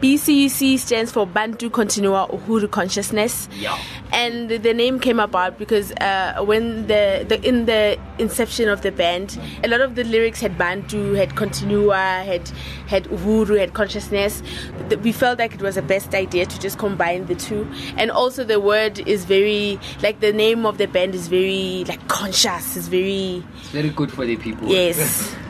[0.00, 3.48] BCUC stands for Bantu Continua Uhuru Consciousness.
[3.58, 3.76] Yeah.
[4.12, 8.92] And the name came about because uh, when the, the in the inception of the
[8.92, 12.48] band, a lot of the lyrics had Bantu, had Continua, had
[12.86, 14.42] had Uhuru, had consciousness.
[15.02, 17.68] We felt like it was the best idea to just combine the two.
[17.96, 22.06] And also the word is very like the name of the band is very like
[22.08, 24.68] conscious, is very It's very good for the people.
[24.68, 25.34] yes.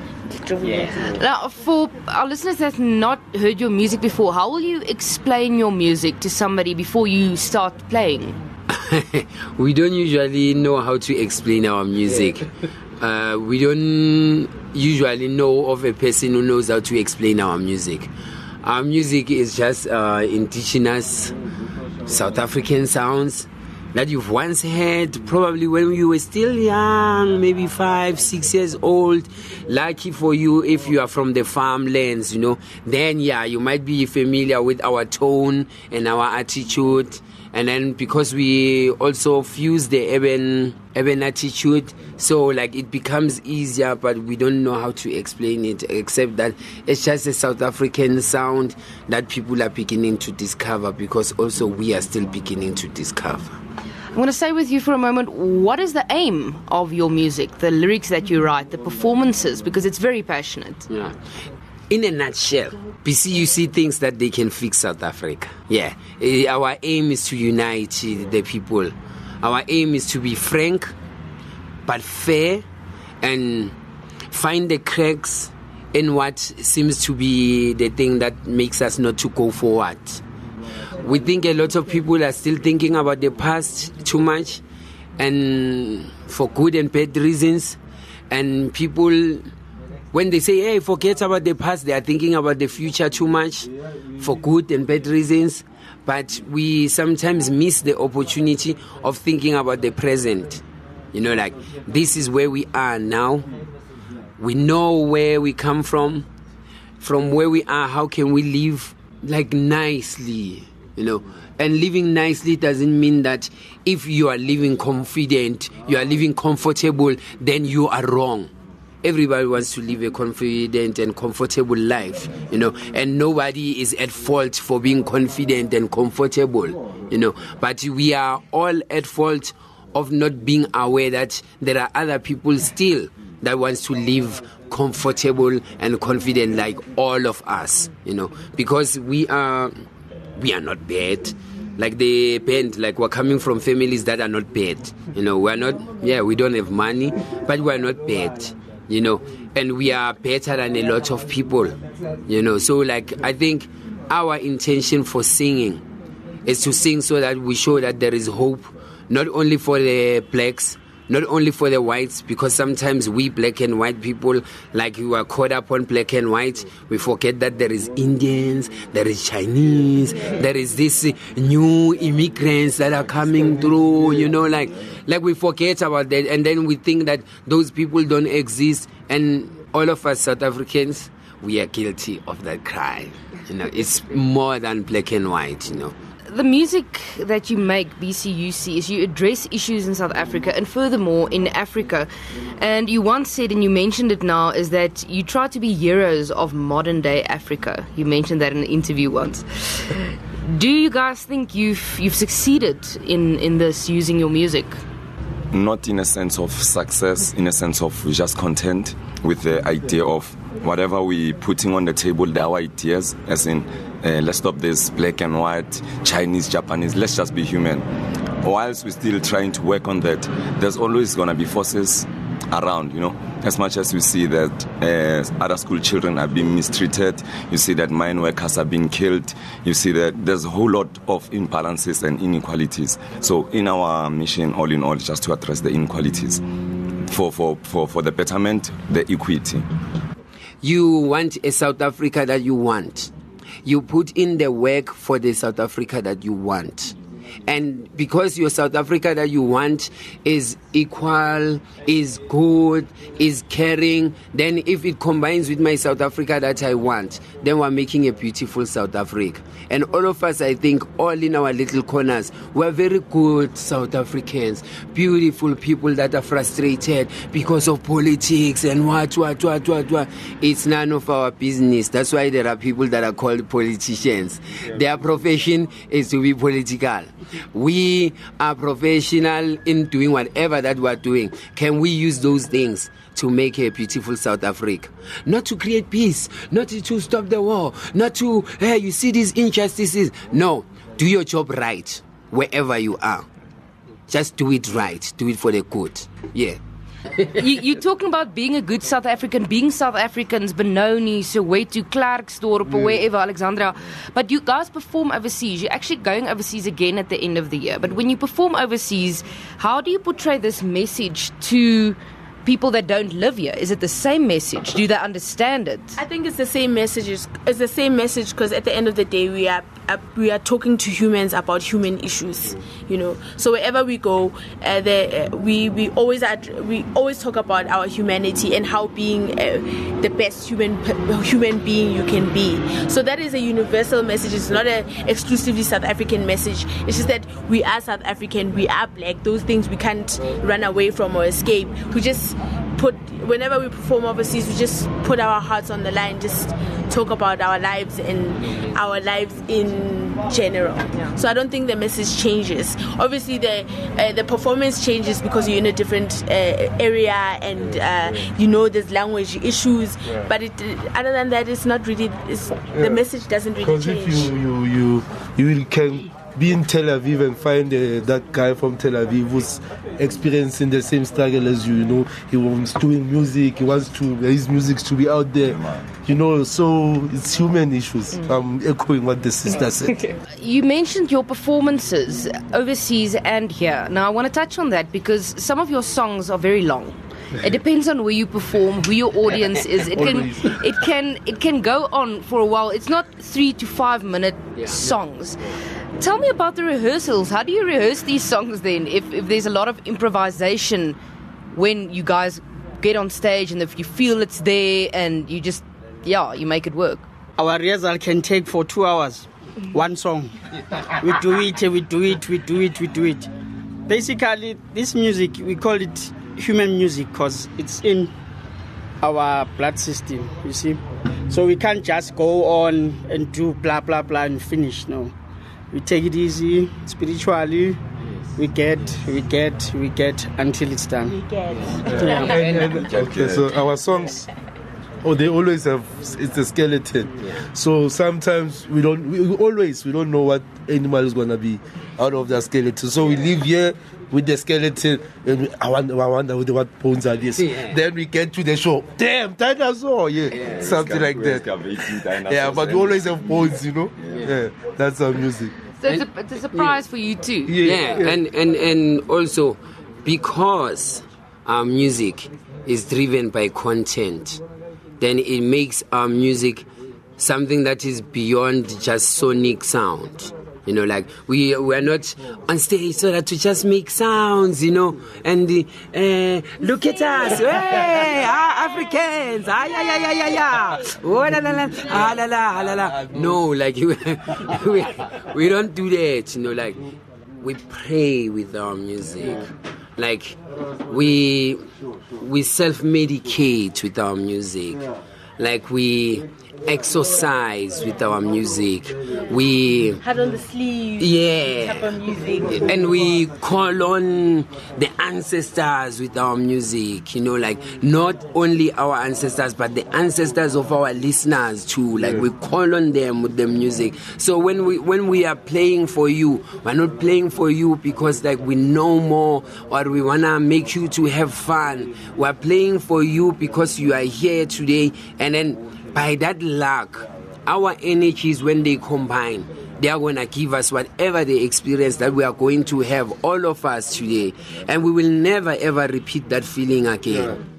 [0.51, 1.13] Yeah.
[1.21, 5.59] Now, for our listeners that have not heard your music before, how will you explain
[5.59, 8.35] your music to somebody before you start playing?
[9.59, 12.47] we don't usually know how to explain our music.
[12.99, 18.09] Uh, we don't usually know of a person who knows how to explain our music.
[18.65, 21.33] Our music is just uh, indigenous
[22.07, 23.47] South African sounds
[23.99, 29.29] that you've once heard probably when you were still young, maybe five, six years old.
[29.67, 33.85] Lucky for you if you are from the farmlands, you know, then yeah, you might
[33.85, 37.19] be familiar with our tone and our attitude.
[37.53, 43.97] And then because we also fuse the urban urban attitude, so like it becomes easier,
[43.97, 46.55] but we don't know how to explain it except that
[46.87, 48.77] it's just a South African sound
[49.09, 53.59] that people are beginning to discover because also we are still beginning to discover.
[54.09, 55.31] I'm going to stay with you for a moment.
[55.33, 59.63] What is the aim of your music, the lyrics that you write, the performances?
[59.63, 60.89] Because it's very passionate.
[60.91, 61.13] Yeah.
[61.91, 62.71] In a nutshell,
[63.05, 65.49] BCUC thinks that they can fix South Africa.
[65.69, 65.95] Yeah.
[66.21, 68.91] Eh, Our aim is to unite eh, the people.
[69.43, 70.89] Our aim is to be frank
[71.87, 72.63] but fair
[73.23, 73.71] and
[74.31, 75.51] find the cracks
[75.95, 79.99] in what seems to be the thing that makes us not to go forward.
[81.09, 84.61] We think a lot of people are still thinking about the past too much
[85.19, 87.79] and for good and bad reasons.
[88.31, 89.11] And people,
[90.13, 93.27] when they say, hey, forget about the past, they are thinking about the future too
[93.27, 93.71] much
[94.21, 95.65] for good and bad reasons.
[96.05, 100.63] But we sometimes miss the opportunity of thinking about the present.
[101.15, 101.55] You know, like
[101.87, 103.43] this is where we are now.
[104.39, 106.27] We know where we come from.
[106.99, 110.65] From where we are, how can we live like nicely?
[110.99, 111.23] You know,
[111.61, 113.49] and living nicely doesn't mean that
[113.87, 118.51] if you are living confident, you are living comfortable, then you are wrong.
[119.05, 124.11] Everybody wants to live a confident and comfortable life, you know, and nobody is at
[124.11, 126.67] fault for being confident and comfortable,
[127.13, 127.33] you know.
[127.61, 129.53] But we are all at fault
[129.95, 133.07] of not being aware that there are other people still
[133.43, 139.29] that wants to live comfortable and confident like all of us, you know, because we
[139.29, 139.71] are
[140.41, 141.33] we are not bad.
[141.79, 144.79] Like the band, like we're coming from families that are not bad.
[145.15, 147.13] You know, we're not, yeah, we don't have money,
[147.47, 148.45] but we're not bad.
[148.89, 149.21] You know,
[149.55, 151.73] and we are better than a lot of people.
[152.27, 153.69] You know, so like I think
[154.11, 155.81] our intention for singing
[156.47, 158.65] is to sing so that we show that there is hope,
[159.09, 163.79] not only for the blacks, not only for the whites, because sometimes we black and
[163.79, 164.41] white people,
[164.73, 168.71] like we are caught up on black and white, we forget that there is Indians,
[168.93, 171.05] there is Chinese, there is this
[171.37, 174.71] new immigrants that are coming through, you know, like
[175.07, 179.49] like we forget about that, and then we think that those people don't exist, and
[179.75, 181.11] all of us South Africans,
[181.43, 183.13] we are guilty of that crime.
[183.49, 185.95] You know, it's more than black and white, you know.
[186.39, 191.29] The music that you make, BCUC, is you address issues in South Africa and furthermore
[191.31, 192.07] in Africa.
[192.61, 195.75] And you once said, and you mentioned it now, is that you try to be
[195.75, 197.85] heroes of modern day Africa.
[197.97, 199.45] You mentioned that in an interview once.
[200.59, 204.65] Do you guys think you've you've succeeded in, in this using your music?
[205.53, 208.95] Not in a sense of success, in a sense of just content
[209.25, 210.27] with the idea of
[210.65, 213.67] whatever we putting on the table, our ideas, as in
[214.05, 217.81] uh, let's stop this black and white, Chinese, Japanese, let's just be human.
[218.43, 220.23] Whilst we're still trying to work on that,
[220.61, 222.07] there's always gonna be forces
[222.53, 223.17] around, you know.
[223.43, 227.75] As much as we see that uh, other school children are being mistreated, you see
[227.75, 232.03] that mine workers are being killed, you see that there's a whole lot of imbalances
[232.03, 232.99] and inequalities.
[233.21, 236.41] So, in our mission, all in all, just to address the inequalities
[237.11, 239.63] for, for, for, for the betterment, the equity.
[240.61, 243.13] You want a South Africa that you want.
[243.65, 246.95] You put in the work for the South Africa that you want.
[247.47, 249.91] And because your South Africa that you want
[250.25, 252.87] is equal, is good,
[253.19, 257.71] is caring, then if it combines with my South Africa that I want, then we're
[257.71, 259.43] making a beautiful South Africa.
[259.71, 263.95] And all of us, I think, all in our little corners, we're very good South
[263.95, 264.63] Africans,
[264.95, 270.09] beautiful people that are frustrated because of politics and what, what, what, what, what.
[270.43, 271.89] It's none of our business.
[271.89, 274.41] That's why there are people that are called politicians.
[274.77, 277.05] Their profession is to be political.
[277.55, 281.33] We are professional in doing whatever that we're doing.
[281.55, 282.91] Can we use those things?
[283.19, 284.89] to make a beautiful South Africa.
[285.27, 289.33] Not to create peace, not to stop the war, not to, hey, you see these
[289.33, 290.13] injustices.
[290.31, 290.65] No,
[290.99, 292.01] do your job right
[292.31, 293.27] wherever you are.
[294.07, 296.01] Just do it right, do it for the good.
[296.33, 296.59] Yeah.
[297.17, 302.61] You, you're talking about being a good South African, being South Africans, Benoni, Soweto, Klerksdorp,
[302.61, 302.85] or hmm.
[302.85, 303.75] wherever, Alexandra.
[304.15, 305.63] But you guys perform overseas.
[305.63, 307.79] You're actually going overseas again at the end of the year.
[307.79, 309.23] But when you perform overseas,
[309.59, 311.95] how do you portray this message to
[312.45, 313.55] people that don't live here?
[313.57, 314.75] Is it the same message?
[314.75, 315.81] Do they understand it?
[315.99, 317.09] I think it's the same message.
[317.47, 320.31] It's the same message because at the end of the day, we are uh, we
[320.31, 322.57] are talking to humans about human issues.
[322.89, 324.33] You know, so wherever we go,
[324.63, 328.89] uh, the, uh, we we always ad- we always talk about our humanity and how
[328.89, 330.77] being uh, the best human
[331.23, 332.57] human being you can be.
[332.89, 334.35] So that is a universal message.
[334.35, 336.65] It's not an exclusively South African message.
[336.87, 338.55] It's just that we are South African.
[338.55, 339.23] We are black.
[339.25, 341.69] Those things we can't run away from or escape.
[341.95, 342.37] We just
[342.79, 342.95] put
[343.27, 346.49] whenever we perform overseas we just put our hearts on the line just
[346.91, 351.15] talk about our lives and our lives in general yeah.
[351.17, 353.65] so i don't think the message changes obviously the
[353.99, 358.69] uh, the performance changes because you're in a different uh, area and uh, you know
[358.69, 360.25] there's language issues yeah.
[360.29, 360.53] but it,
[360.95, 362.83] other than that it's not really it's, yeah.
[362.83, 365.05] the message doesn't really change because if you you you
[365.37, 369.61] you can be in Tel Aviv and find uh, that guy from Tel Aviv who's
[369.99, 371.75] experiencing the same struggle as you.
[371.75, 373.59] You know, he wants doing music.
[373.59, 375.57] He wants to his music to be out there.
[376.07, 378.15] You know, so it's human issues.
[378.15, 378.31] Mm.
[378.31, 380.17] I'm echoing what the sister said.
[380.41, 383.89] you mentioned your performances overseas and here.
[383.91, 386.93] Now I want to touch on that because some of your songs are very long.
[387.45, 389.87] It depends on where you perform, who your audience is.
[389.89, 390.33] It can
[390.65, 392.71] it can it can go on for a while.
[392.71, 394.67] It's not three to five minute yeah.
[394.67, 395.37] songs.
[396.01, 397.29] Tell me about the rehearsals.
[397.29, 398.87] How do you rehearse these songs then?
[398.87, 400.95] If, if there's a lot of improvisation
[401.57, 402.41] when you guys
[402.83, 405.65] get on stage and if you feel it's there and you just,
[406.05, 407.01] yeah, you make it work.
[407.37, 409.25] Our rehearsal can take for two hours,
[409.73, 410.31] one song.
[411.03, 413.89] We do it, we do it, we do it, we do it.
[413.89, 418.09] Basically, this music, we call it human music because it's in
[419.03, 420.79] our blood system, you see.
[421.29, 425.13] So we can't just go on and do blah, blah, blah and finish, no
[425.73, 427.77] we take it easy spiritually.
[428.39, 431.11] We get we get we get until it's done.
[431.11, 431.57] We get.
[432.03, 432.23] Yeah.
[432.25, 433.29] and, and, okay.
[433.29, 434.29] So our songs
[435.05, 437.09] oh they always have it's a skeleton.
[437.55, 441.59] So sometimes we don't we, always we don't know what animal is going to be
[441.99, 442.91] out of that skeleton.
[442.91, 443.75] So we live here
[444.11, 447.41] with the skeleton and I wonder, I wonder what bones are this.
[447.41, 447.75] Yeah.
[447.75, 448.85] Then we get to the show.
[448.97, 451.47] Damn, dinosaur, yeah, yeah something like that.
[452.31, 452.73] Yeah, but eh?
[452.73, 453.91] we always have bones, you know.
[454.03, 455.51] Yeah, yeah that's our music.
[455.81, 457.45] So it's a, it's a surprise for you too.
[457.45, 459.57] Yeah, and and and also
[460.05, 461.03] because
[461.47, 462.29] our music
[462.67, 464.43] is driven by content,
[465.01, 466.65] then it makes our music
[467.17, 470.33] something that is beyond just sonic sound.
[470.69, 472.15] You know, like we we are not
[472.47, 477.39] on stage so that we just make sounds, you know, and uh, look at us,
[477.39, 482.27] hey, ah, Africans, ah, yeah, yeah, yeah, yeah, yeah, oh, la, la, la, ah, la,
[482.27, 483.07] la, la, la.
[483.15, 483.97] No, like we,
[484.67, 484.85] we,
[485.35, 486.77] we don't do that, you know, like
[487.43, 489.39] we pray with our music,
[489.97, 490.37] like
[490.93, 491.57] we
[492.25, 494.77] we self medicate with our music,
[495.39, 496.29] like we
[496.67, 498.85] exercise with our music.
[499.31, 501.03] We had on the sleeve.
[501.03, 501.73] Yeah.
[501.73, 502.71] Type of music.
[502.71, 504.43] And we call on
[504.79, 507.15] the ancestors with our music.
[507.15, 511.99] You know, like not only our ancestors, but the ancestors of our listeners too.
[511.99, 513.95] Like we call on them with the music.
[514.17, 518.25] So when we when we are playing for you, we're not playing for you because
[518.25, 521.95] like we know more or we wanna make you to have fun.
[522.17, 527.09] We're playing for you because you are here today, and then by that luck,
[527.47, 529.47] our energies, when they combine,
[529.81, 533.25] they are going to give us whatever the experience that we are going to have,
[533.25, 534.35] all of us today.
[534.69, 537.58] And we will never ever repeat that feeling again.